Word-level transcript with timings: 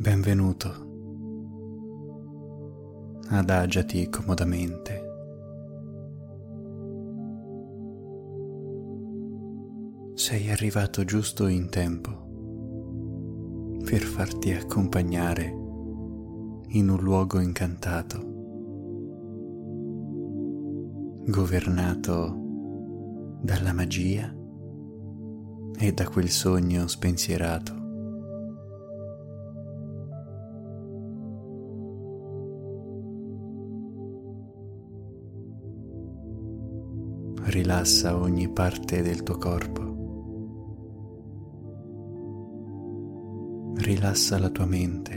Benvenuto. 0.00 0.72
Adagiati 3.28 4.08
comodamente. 4.08 5.02
Sei 10.14 10.50
arrivato 10.50 11.04
giusto 11.04 11.48
in 11.48 11.68
tempo 11.68 12.28
per 13.84 14.00
farti 14.00 14.52
accompagnare 14.52 15.54
in 16.68 16.88
un 16.88 16.98
luogo 16.98 17.38
incantato, 17.38 18.18
governato 21.26 23.38
dalla 23.42 23.74
magia 23.74 24.34
e 25.78 25.92
da 25.92 26.08
quel 26.08 26.30
sogno 26.30 26.86
spensierato. 26.86 27.79
Rilassa 37.50 38.16
ogni 38.16 38.48
parte 38.48 39.02
del 39.02 39.24
tuo 39.24 39.36
corpo. 39.36 39.82
Rilassa 43.74 44.38
la 44.38 44.50
tua 44.50 44.66
mente. 44.66 45.14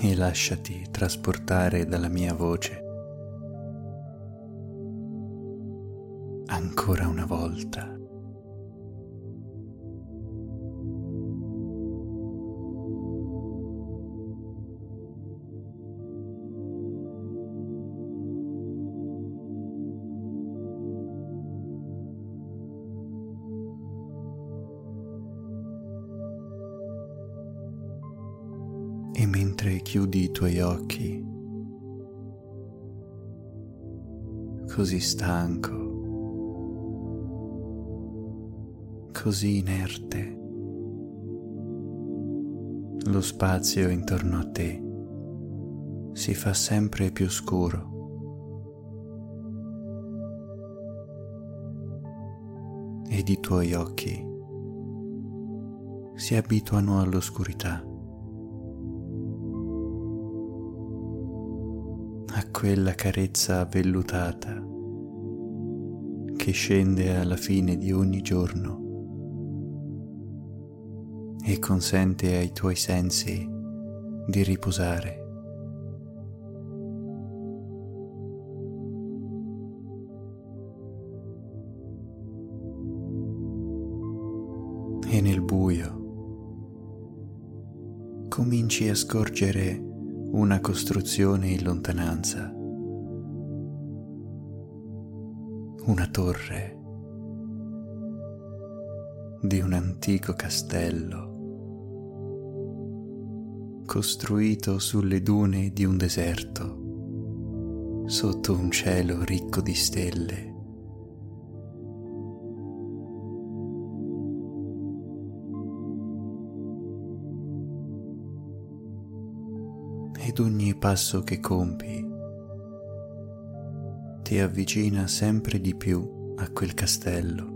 E 0.00 0.14
lasciati 0.16 0.86
trasportare 0.90 1.86
dalla 1.86 2.08
mia 2.08 2.34
voce. 2.34 2.82
Ancora 6.44 7.08
una 7.08 7.24
volta. 7.24 7.99
Mentre 29.30 29.80
chiudi 29.80 30.24
i 30.24 30.30
tuoi 30.32 30.60
occhi, 30.60 31.24
così 34.74 34.98
stanco, 34.98 35.88
così 39.12 39.58
inerte, 39.58 40.38
lo 43.04 43.20
spazio 43.20 43.88
intorno 43.88 44.38
a 44.38 44.50
te 44.50 44.82
si 46.12 46.34
fa 46.34 46.52
sempre 46.52 47.12
più 47.12 47.30
scuro. 47.30 47.90
ed 53.12 53.28
i 53.28 53.40
tuoi 53.40 53.74
occhi 53.74 54.24
si 56.14 56.36
abituano 56.36 57.00
all'oscurità. 57.00 57.89
A 62.40 62.50
quella 62.50 62.94
carezza 62.94 63.66
vellutata 63.66 64.66
che 66.36 66.52
scende 66.52 67.14
alla 67.14 67.36
fine 67.36 67.76
di 67.76 67.92
ogni 67.92 68.22
giorno 68.22 68.78
e 71.44 71.58
consente 71.58 72.36
ai 72.36 72.50
tuoi 72.52 72.76
sensi 72.76 73.46
di 74.26 74.42
riposare. 74.42 75.18
E 85.10 85.20
nel 85.20 85.42
buio 85.42 85.98
cominci 88.28 88.88
a 88.88 88.94
scorgere 88.94 89.88
una 90.32 90.60
costruzione 90.60 91.48
in 91.48 91.64
lontananza, 91.64 92.52
una 95.86 96.06
torre 96.10 96.78
di 99.42 99.60
un 99.60 99.72
antico 99.72 100.34
castello 100.34 101.28
costruito 103.86 104.78
sulle 104.78 105.20
dune 105.20 105.72
di 105.72 105.84
un 105.84 105.96
deserto 105.96 108.04
sotto 108.06 108.52
un 108.52 108.70
cielo 108.70 109.24
ricco 109.24 109.60
di 109.60 109.74
stelle. 109.74 110.49
Ed 120.30 120.38
ogni 120.38 120.76
passo 120.76 121.22
che 121.22 121.40
compi 121.40 122.08
ti 124.22 124.38
avvicina 124.38 125.08
sempre 125.08 125.60
di 125.60 125.74
più 125.74 126.34
a 126.36 126.48
quel 126.50 126.72
castello, 126.72 127.48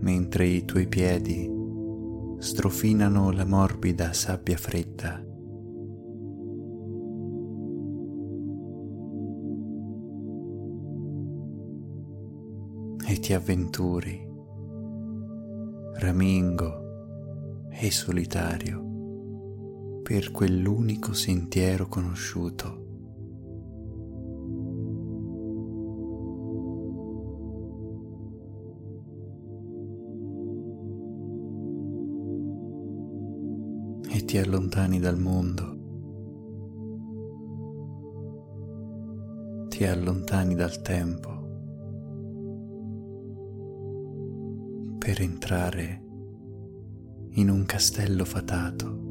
mentre 0.00 0.46
i 0.46 0.64
tuoi 0.64 0.88
piedi 0.88 1.48
strofinano 2.38 3.30
la 3.30 3.44
morbida 3.44 4.12
sabbia 4.12 4.56
fredda. 4.56 5.24
E 13.06 13.18
ti 13.20 13.32
avventuri, 13.32 14.28
ramingo 15.98 17.68
e 17.70 17.92
solitario 17.92 18.93
per 20.04 20.30
quell'unico 20.32 21.14
sentiero 21.14 21.88
conosciuto. 21.88 22.82
E 34.10 34.24
ti 34.26 34.36
allontani 34.36 35.00
dal 35.00 35.18
mondo, 35.18 35.78
ti 39.68 39.84
allontani 39.86 40.54
dal 40.54 40.82
tempo. 40.82 41.30
Per 44.98 45.20
entrare 45.22 46.02
in 47.36 47.48
un 47.48 47.64
castello 47.64 48.26
fatato 48.26 49.03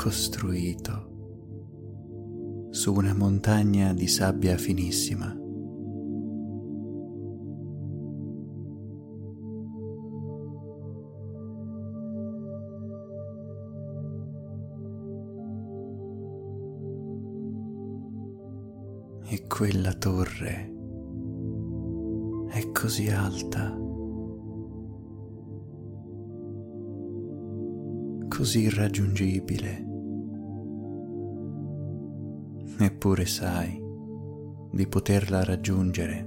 costruito 0.00 1.08
su 2.70 2.94
una 2.94 3.12
montagna 3.12 3.92
di 3.92 4.06
sabbia 4.06 4.56
finissima. 4.56 5.36
E 19.26 19.46
quella 19.46 19.92
torre 19.92 20.72
è 22.48 22.72
così 22.72 23.10
alta 23.10 23.76
così 28.28 28.60
irraggiungibile. 28.60 29.89
Eppure 32.82 33.26
sai 33.26 33.78
di 34.72 34.86
poterla 34.86 35.44
raggiungere. 35.44 36.22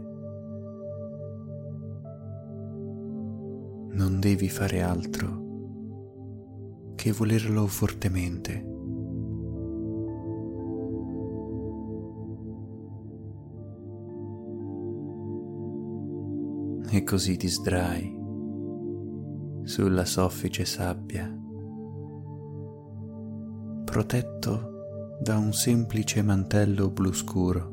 Non 3.93 4.19
devi 4.19 4.49
fare 4.49 4.83
altro 4.83 5.41
che 6.93 7.11
volerlo 7.11 7.65
fortemente. 7.65 8.71
E 16.91 17.03
così 17.03 17.35
ti 17.35 17.47
sdrai 17.47 18.21
sulla 19.63 20.05
soffice 20.05 20.65
sabbia 20.65 21.35
protetto 23.85 24.72
da 25.23 25.37
un 25.37 25.53
semplice 25.53 26.21
mantello 26.21 26.89
blu 26.91 27.13
scuro. 27.13 27.71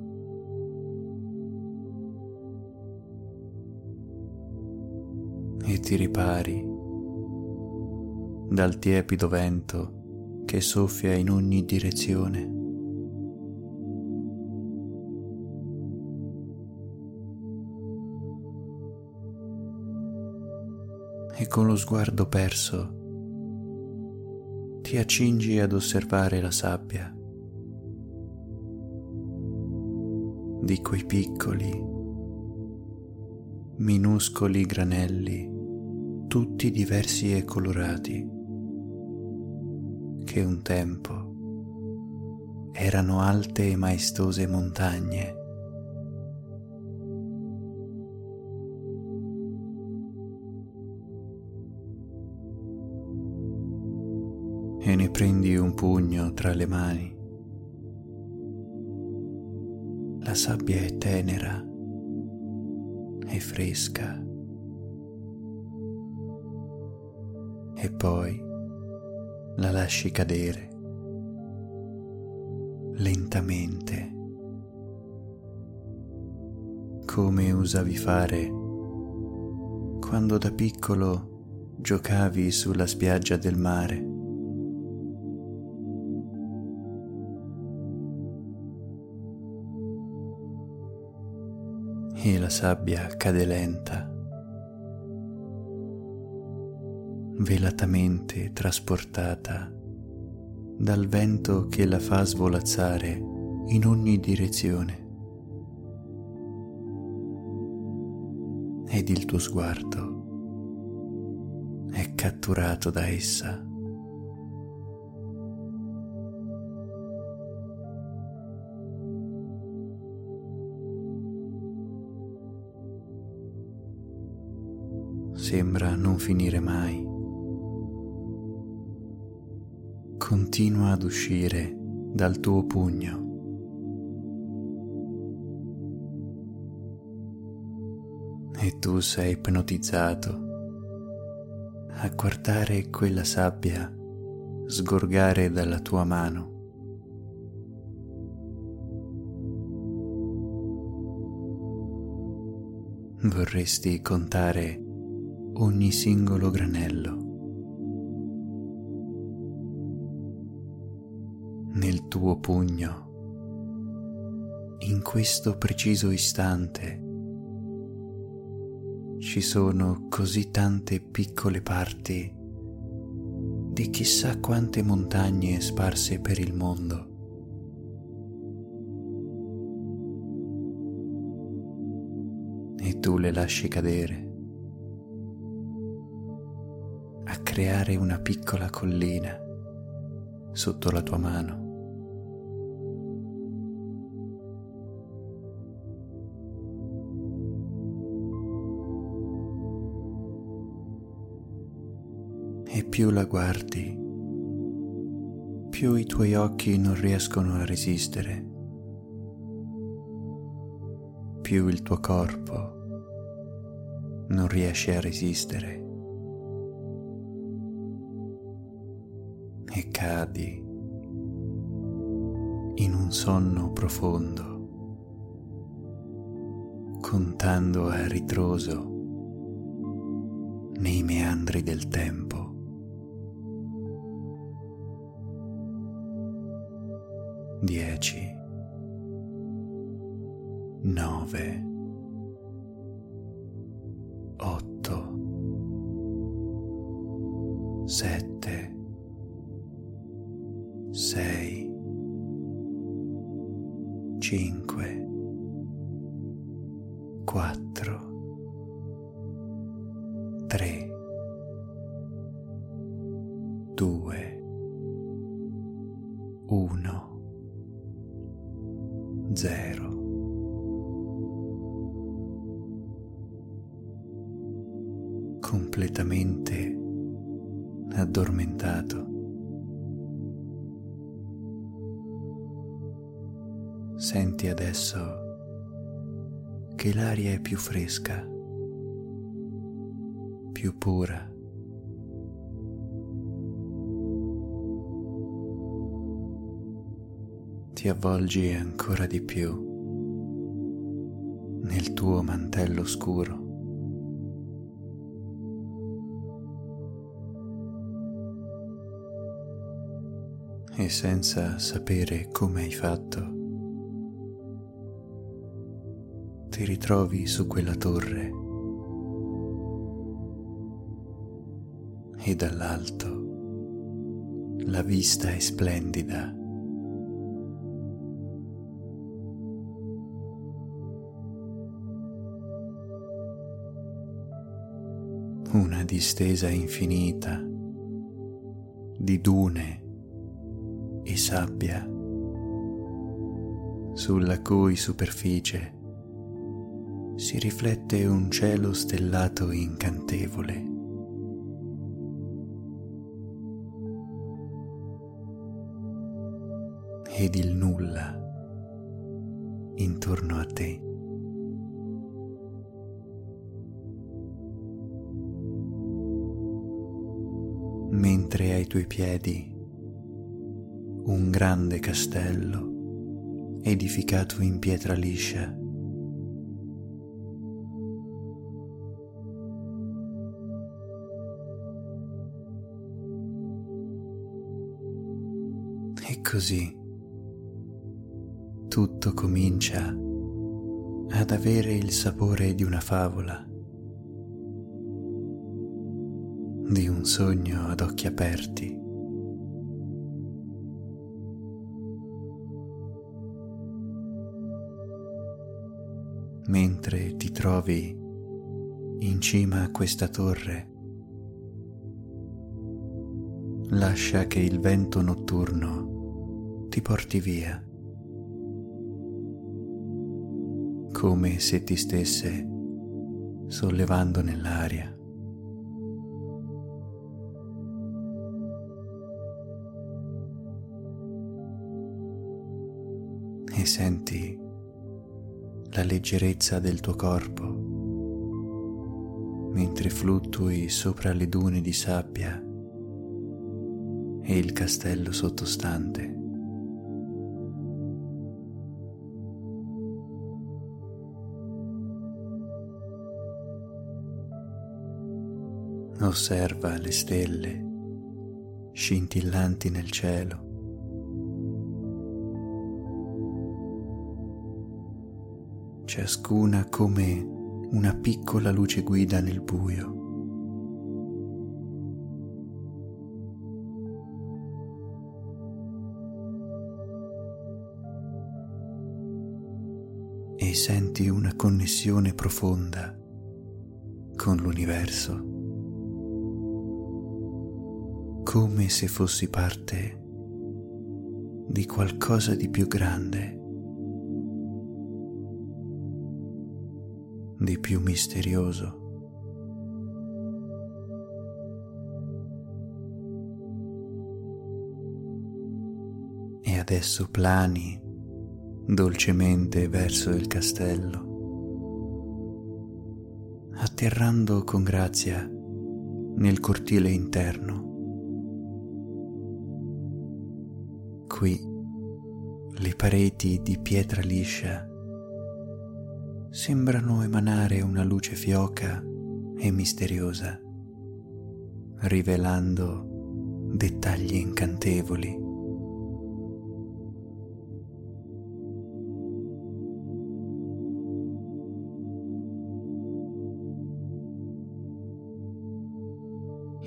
e 5.64 5.78
ti 5.78 5.94
ripari 5.96 6.64
dal 8.48 8.78
tiepido 8.78 9.28
vento 9.28 10.42
che 10.44 10.60
soffia 10.60 11.12
in 11.14 11.30
ogni 11.30 11.64
direzione. 11.64 12.58
E 21.36 21.46
con 21.46 21.66
lo 21.66 21.76
sguardo 21.76 22.26
perso 22.26 22.98
ti 24.82 24.98
accingi 24.98 25.58
ad 25.58 25.72
osservare 25.72 26.40
la 26.40 26.50
sabbia 26.50 27.14
di 30.62 30.80
quei 30.82 31.04
piccoli, 31.06 31.72
minuscoli 33.76 34.62
granelli, 34.62 35.48
tutti 36.28 36.70
diversi 36.70 37.34
e 37.34 37.44
colorati, 37.44 38.28
che 40.24 40.42
un 40.42 40.60
tempo 40.62 42.70
erano 42.72 43.20
alte 43.20 43.70
e 43.70 43.76
maestose 43.76 44.46
montagne. 44.46 45.38
E 54.82 54.96
ne 54.96 55.10
prendi 55.10 55.56
un 55.56 55.74
pugno 55.74 56.32
tra 56.32 56.52
le 56.52 56.66
mani 56.66 57.19
la 60.30 60.36
sabbia 60.36 60.76
è 60.76 60.96
tenera 60.96 61.60
e 63.26 63.40
fresca. 63.40 64.24
E 67.74 67.90
poi 67.90 68.40
la 69.56 69.72
lasci 69.72 70.12
cadere 70.12 70.68
lentamente, 72.92 74.12
come 77.06 77.50
usavi 77.50 77.96
fare 77.96 78.46
quando 79.98 80.38
da 80.38 80.52
piccolo 80.52 81.74
giocavi 81.76 82.52
sulla 82.52 82.86
spiaggia 82.86 83.36
del 83.36 83.56
mare. 83.56 84.09
E 92.22 92.38
la 92.38 92.50
sabbia 92.50 93.06
cade 93.16 93.46
lenta, 93.46 94.06
velatamente 97.38 98.52
trasportata 98.52 99.72
dal 100.76 101.06
vento 101.06 101.66
che 101.68 101.86
la 101.86 101.98
fa 101.98 102.24
svolazzare 102.24 103.12
in 103.68 103.86
ogni 103.86 104.20
direzione. 104.20 105.08
Ed 108.86 109.08
il 109.08 109.24
tuo 109.24 109.38
sguardo 109.38 110.18
è 111.90 112.14
catturato 112.14 112.90
da 112.90 113.06
essa. 113.06 113.69
Sembra 125.50 125.96
non 125.96 126.16
finire 126.18 126.60
mai. 126.60 127.04
Continua 130.16 130.92
ad 130.92 131.02
uscire 131.02 131.76
dal 132.14 132.38
tuo 132.38 132.64
pugno. 132.66 133.18
E 138.60 138.78
tu 138.78 139.00
sei 139.00 139.32
ipnotizzato 139.32 140.28
a 141.94 142.08
guardare 142.10 142.88
quella 142.88 143.24
sabbia 143.24 143.92
sgorgare 144.66 145.50
dalla 145.50 145.80
tua 145.80 146.04
mano. 146.04 146.48
Vorresti 153.22 154.00
contare 154.00 154.84
ogni 155.60 155.92
singolo 155.92 156.50
granello. 156.50 157.16
Nel 161.74 162.08
tuo 162.08 162.38
pugno, 162.38 163.08
in 164.88 165.02
questo 165.02 165.58
preciso 165.58 166.10
istante, 166.10 167.02
ci 169.18 169.42
sono 169.42 170.06
così 170.08 170.50
tante 170.50 170.98
piccole 170.98 171.60
parti 171.60 172.34
di 173.72 173.90
chissà 173.90 174.38
quante 174.40 174.82
montagne 174.82 175.60
sparse 175.60 176.20
per 176.20 176.38
il 176.38 176.54
mondo. 176.54 177.08
E 182.78 182.98
tu 182.98 183.18
le 183.18 183.30
lasci 183.30 183.68
cadere 183.68 184.29
creare 187.50 187.96
una 187.96 188.20
piccola 188.20 188.70
collina 188.70 189.36
sotto 190.52 190.88
la 190.92 191.02
tua 191.02 191.18
mano. 191.18 191.58
E 202.68 202.84
più 202.84 203.10
la 203.10 203.24
guardi, 203.24 203.98
più 205.70 205.96
i 205.96 206.06
tuoi 206.06 206.36
occhi 206.36 206.78
non 206.78 206.94
riescono 206.94 207.54
a 207.54 207.64
resistere, 207.64 208.46
più 211.40 211.66
il 211.66 211.82
tuo 211.82 211.98
corpo 211.98 212.78
non 214.28 214.46
riesce 214.46 214.94
a 214.94 215.00
resistere. 215.00 215.89
E 219.72 219.88
cadi 219.90 220.68
in 222.74 222.94
un 222.94 223.12
sonno 223.12 223.70
profondo, 223.72 224.58
contando 227.00 227.86
a 227.88 228.06
ritroso 228.06 228.88
nei 230.78 231.02
meandri 231.02 231.62
del 231.62 231.88
tempo. 231.88 232.48
Dieci, 237.62 238.38
nove, 240.82 241.64
otto, 244.38 245.18
sette, 247.84 248.79
6, 251.00 251.66
5, 254.20 254.66
4, 257.24 257.99
fresca, 287.60 288.26
più 290.50 290.78
pura. 290.78 291.30
Ti 297.74 297.88
avvolgi 297.88 298.50
ancora 298.52 299.06
di 299.06 299.20
più 299.20 299.68
nel 301.64 301.92
tuo 301.92 302.22
mantello 302.22 302.84
scuro. 302.84 303.48
E 310.76 310.88
senza 310.88 311.58
sapere 311.58 312.28
come 312.32 312.62
hai 312.62 312.72
fatto, 312.72 313.39
ti 316.60 316.66
ritrovi 316.66 317.26
su 317.26 317.46
quella 317.46 317.74
torre 317.74 318.30
e 322.18 322.36
dall'alto 322.36 324.58
la 324.66 324.82
vista 324.82 325.30
è 325.30 325.38
splendida. 325.38 326.36
Una 335.52 335.82
distesa 335.84 336.50
infinita 336.50 337.42
di 338.98 339.18
dune 339.22 339.82
e 341.04 341.16
sabbia 341.16 341.82
sulla 343.94 344.42
cui 344.42 344.76
superficie 344.76 345.78
si 347.20 347.38
riflette 347.38 348.06
un 348.06 348.30
cielo 348.30 348.72
stellato 348.72 349.52
incantevole. 349.52 350.54
Ed 357.14 357.34
il 357.34 357.54
nulla 357.54 358.18
intorno 359.74 360.38
a 360.38 360.46
te. 360.46 360.80
Mentre 367.90 368.54
ai 368.54 368.66
tuoi 368.66 368.86
piedi 368.86 369.54
un 371.04 371.28
grande 371.30 371.80
castello 371.80 373.58
edificato 373.60 374.40
in 374.40 374.58
pietra 374.58 374.94
liscia 374.94 375.59
così 386.30 386.72
tutto 388.68 389.12
comincia 389.14 389.88
ad 389.88 391.30
avere 391.32 391.74
il 391.74 391.90
sapore 391.90 392.54
di 392.54 392.62
una 392.62 392.78
favola, 392.78 393.44
di 396.68 396.86
un 396.86 397.04
sogno 397.04 397.66
ad 397.66 397.80
occhi 397.80 398.06
aperti. 398.06 398.78
Mentre 406.46 407.16
ti 407.16 407.32
trovi 407.32 407.88
in 409.00 409.20
cima 409.20 409.64
a 409.64 409.70
questa 409.72 410.06
torre, 410.06 410.70
lascia 413.70 414.28
che 414.28 414.38
il 414.38 414.60
vento 414.60 415.02
notturno 415.02 415.98
ti 416.70 416.80
porti 416.80 417.18
via, 417.18 417.60
come 420.92 421.38
se 421.40 421.64
ti 421.64 421.74
stesse 421.74 422.48
sollevando 423.48 424.22
nell'aria. 424.22 424.96
E 433.52 433.66
senti 433.66 434.38
la 435.72 435.82
leggerezza 435.82 436.60
del 436.60 436.78
tuo 436.78 436.94
corpo 436.94 437.70
mentre 439.52 439.90
fluttui 439.90 440.68
sopra 440.68 441.12
le 441.12 441.28
dune 441.28 441.60
di 441.60 441.72
sabbia 441.72 442.40
e 444.22 444.38
il 444.38 444.52
castello 444.52 445.10
sottostante. 445.10 446.19
Osserva 456.10 456.76
le 456.76 456.90
stelle 456.90 457.64
scintillanti 458.72 459.70
nel 459.70 459.88
cielo. 459.92 460.48
Ciascuna 465.84 466.66
come 466.68 467.24
una 467.70 467.94
piccola 467.94 468.50
luce 468.50 468.82
guida 468.82 469.20
nel 469.20 469.40
buio. 469.40 469.98
E 480.34 480.54
senti 480.54 481.08
una 481.08 481.36
connessione 481.36 482.14
profonda 482.14 482.98
con 484.16 484.38
l'universo. 484.38 485.39
Come 488.30 488.68
se 488.68 488.86
fossi 488.86 489.28
parte 489.28 489.98
di 491.48 491.66
qualcosa 491.66 492.36
di 492.36 492.48
più 492.48 492.68
grande, 492.68 493.40
di 497.40 497.58
più 497.58 497.80
misterioso. 497.80 498.78
E 506.40 506.56
adesso 506.56 507.08
plani 507.10 507.82
dolcemente 508.64 509.66
verso 509.68 510.10
il 510.10 510.28
castello, 510.28 511.08
atterrando 513.54 514.44
con 514.44 514.62
grazia 514.62 515.28
nel 516.14 516.38
cortile 516.38 516.90
interno. 516.90 517.69
Qui 521.20 521.38
le 521.38 522.74
pareti 522.74 523.42
di 523.42 523.58
pietra 523.58 524.00
liscia 524.00 524.66
sembrano 526.30 527.02
emanare 527.02 527.60
una 527.60 527.84
luce 527.84 528.14
fioca 528.14 528.82
e 529.36 529.50
misteriosa, 529.50 530.40
rivelando 531.80 532.86
dettagli 533.52 534.14
incantevoli. 534.14 535.18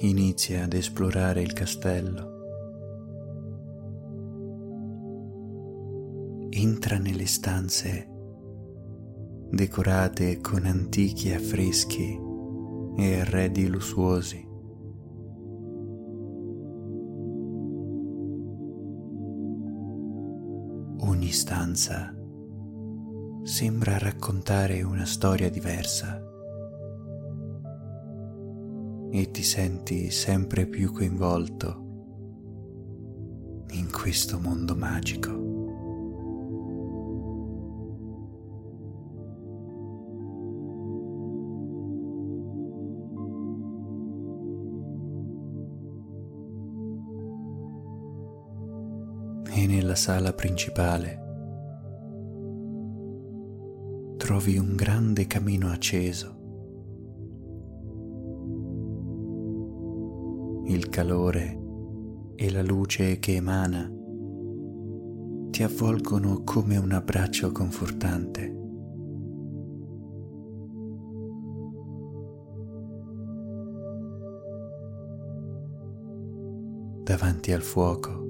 Inizia 0.06 0.66
ad 0.66 0.74
esplorare 0.74 1.42
il 1.42 1.54
castello 1.54 2.33
entra 6.64 6.98
nelle 6.98 7.26
stanze 7.26 8.08
decorate 9.52 10.40
con 10.40 10.66
antichi 10.66 11.34
affreschi 11.34 12.18
e 12.96 13.20
arredi 13.20 13.68
lussuosi. 13.68 14.48
Ogni 21.06 21.32
stanza 21.32 22.16
sembra 23.44 23.98
raccontare 23.98 24.82
una 24.84 25.06
storia 25.06 25.50
diversa 25.50 26.22
e 29.12 29.32
ti 29.32 29.44
senti 29.44 30.10
sempre 30.10 30.66
più 30.66 30.94
coinvolto 30.94 31.82
in 33.72 33.92
questo 33.92 34.40
mondo 34.40 34.76
magico. 34.76 35.43
Sala 50.04 50.34
principale 50.34 51.22
trovi 54.18 54.58
un 54.58 54.76
grande 54.76 55.28
camino 55.28 55.70
acceso. 55.70 56.36
Il 60.66 60.90
calore 60.90 61.58
e 62.36 62.52
la 62.52 62.62
luce 62.64 63.18
che 63.20 63.36
emana 63.36 63.90
ti 65.52 65.64
avvolgono 65.64 66.44
come 66.44 66.76
un 66.76 66.92
abbraccio 66.92 67.54
confortante. 67.54 68.54
Davanti 77.04 77.54
al 77.54 77.62
fuoco 77.62 78.23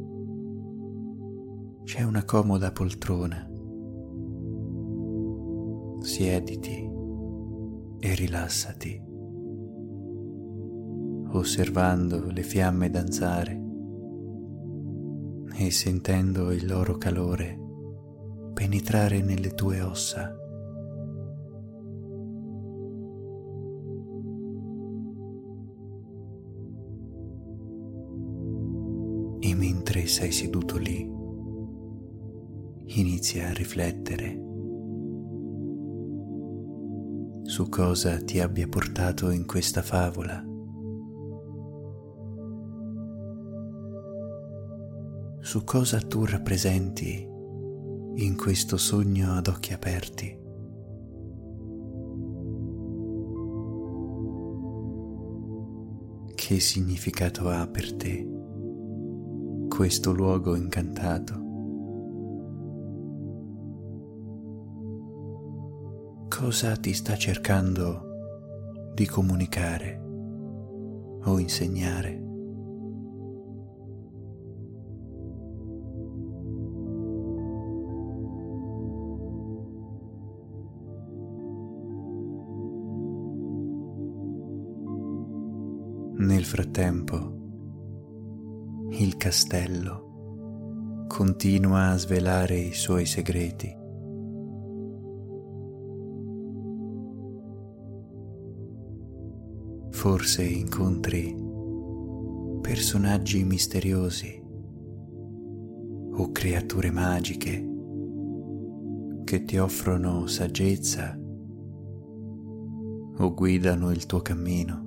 c'è 1.83 2.01
una 2.01 2.23
comoda 2.23 2.71
poltrona. 2.71 3.49
Siediti 6.01 6.89
e 7.99 8.15
rilassati, 8.15 9.01
osservando 11.31 12.29
le 12.29 12.43
fiamme 12.43 12.89
danzare 12.89 13.61
e 15.55 15.71
sentendo 15.71 16.51
il 16.51 16.65
loro 16.65 16.97
calore 16.97 17.59
penetrare 18.53 19.21
nelle 19.21 19.53
tue 19.53 19.81
ossa. 19.81 20.35
E 29.39 29.55
mentre 29.55 30.07
sei 30.07 30.31
seduto 30.31 30.77
lì, 30.77 31.21
inizia 32.85 33.47
a 33.47 33.53
riflettere 33.53 34.51
su 37.53 37.67
cosa 37.69 38.17
ti 38.17 38.39
abbia 38.39 38.67
portato 38.67 39.29
in 39.29 39.45
questa 39.45 39.81
favola. 39.81 40.43
Su 45.41 45.63
cosa 45.63 45.99
tu 45.99 46.25
rappresenti 46.25 47.27
in 48.15 48.35
questo 48.37 48.77
sogno 48.77 49.33
ad 49.33 49.47
occhi 49.47 49.73
aperti. 49.73 50.39
Che 56.33 56.59
significato 56.59 57.49
ha 57.49 57.67
per 57.67 57.93
te 57.93 58.27
questo 59.67 60.11
luogo 60.11 60.55
incantato? 60.55 61.42
Cosa 66.43 66.75
ti 66.75 66.91
sta 66.93 67.15
cercando 67.15 68.91
di 68.93 69.05
comunicare 69.05 69.97
o 71.23 71.39
insegnare? 71.39 72.21
Nel 86.17 86.43
frattempo, 86.43 87.37
il 88.89 89.15
castello 89.15 91.05
continua 91.07 91.91
a 91.91 91.97
svelare 91.97 92.57
i 92.57 92.73
suoi 92.73 93.05
segreti. 93.05 93.79
Forse 100.03 100.43
incontri 100.43 101.33
personaggi 102.59 103.41
misteriosi 103.45 104.37
o 106.15 106.29
creature 106.33 106.91
magiche 106.91 107.69
che 109.23 109.45
ti 109.45 109.57
offrono 109.57 110.27
saggezza 110.27 111.17
o 113.17 113.33
guidano 113.33 113.91
il 113.91 114.05
tuo 114.05 114.21
cammino. 114.21 114.81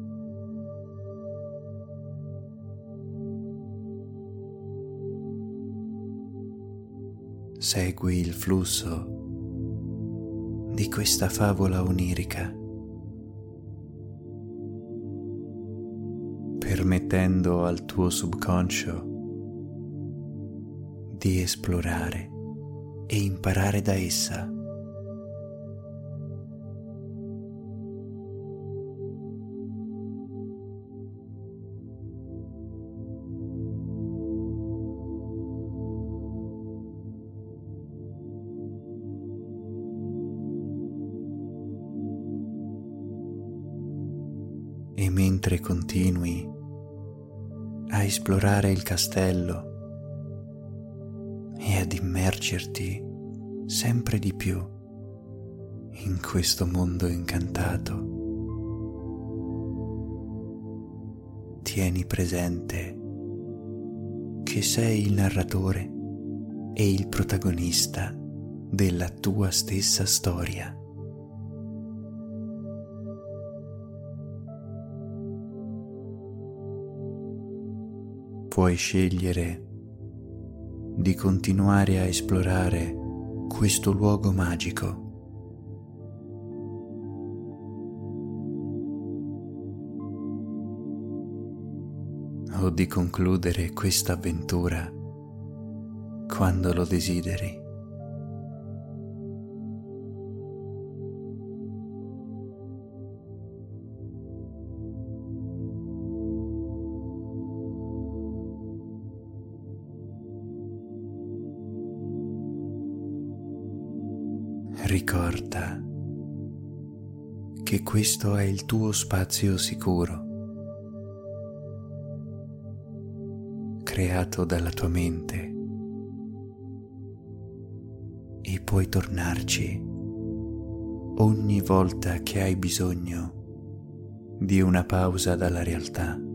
segui 7.56 8.18
il 8.18 8.34
flusso 8.34 9.06
di 10.74 10.90
questa 10.90 11.30
favola 11.30 11.82
onirica, 11.82 12.64
permettendo 16.86 17.64
al 17.64 17.84
tuo 17.84 18.10
subconscio 18.10 19.02
di 21.18 21.40
esplorare 21.40 22.30
e 23.08 23.16
imparare 23.16 23.82
da 23.82 23.94
essa. 23.94 24.48
e 44.98 45.10
mentre 45.10 45.60
continui 45.60 46.55
esplorare 48.06 48.70
il 48.70 48.82
castello 48.82 49.74
e 51.58 51.80
ad 51.80 51.92
immergerti 51.92 53.04
sempre 53.66 54.18
di 54.18 54.32
più 54.32 54.64
in 56.04 56.20
questo 56.20 56.66
mondo 56.66 57.08
incantato, 57.08 58.14
tieni 61.62 62.04
presente 62.06 62.96
che 64.44 64.62
sei 64.62 65.06
il 65.06 65.14
narratore 65.14 65.90
e 66.74 66.92
il 66.92 67.08
protagonista 67.08 68.14
della 68.16 69.08
tua 69.08 69.50
stessa 69.50 70.04
storia. 70.04 70.75
Puoi 78.56 78.74
scegliere 78.74 79.62
di 80.96 81.14
continuare 81.14 81.98
a 81.98 82.04
esplorare 82.04 82.96
questo 83.48 83.92
luogo 83.92 84.32
magico. 84.32 84.86
O 92.62 92.70
di 92.70 92.86
concludere 92.86 93.72
questa 93.74 94.14
avventura 94.14 94.90
quando 96.26 96.72
lo 96.72 96.86
desideri. 96.86 97.65
Ricorda 114.98 115.78
che 117.62 117.82
questo 117.82 118.34
è 118.36 118.44
il 118.44 118.64
tuo 118.64 118.92
spazio 118.92 119.58
sicuro, 119.58 120.24
creato 123.82 124.46
dalla 124.46 124.70
tua 124.70 124.88
mente 124.88 125.54
e 128.40 128.60
puoi 128.64 128.88
tornarci 128.88 129.82
ogni 131.18 131.60
volta 131.60 132.22
che 132.22 132.40
hai 132.40 132.56
bisogno 132.56 134.38
di 134.40 134.62
una 134.62 134.84
pausa 134.84 135.36
dalla 135.36 135.62
realtà. 135.62 136.25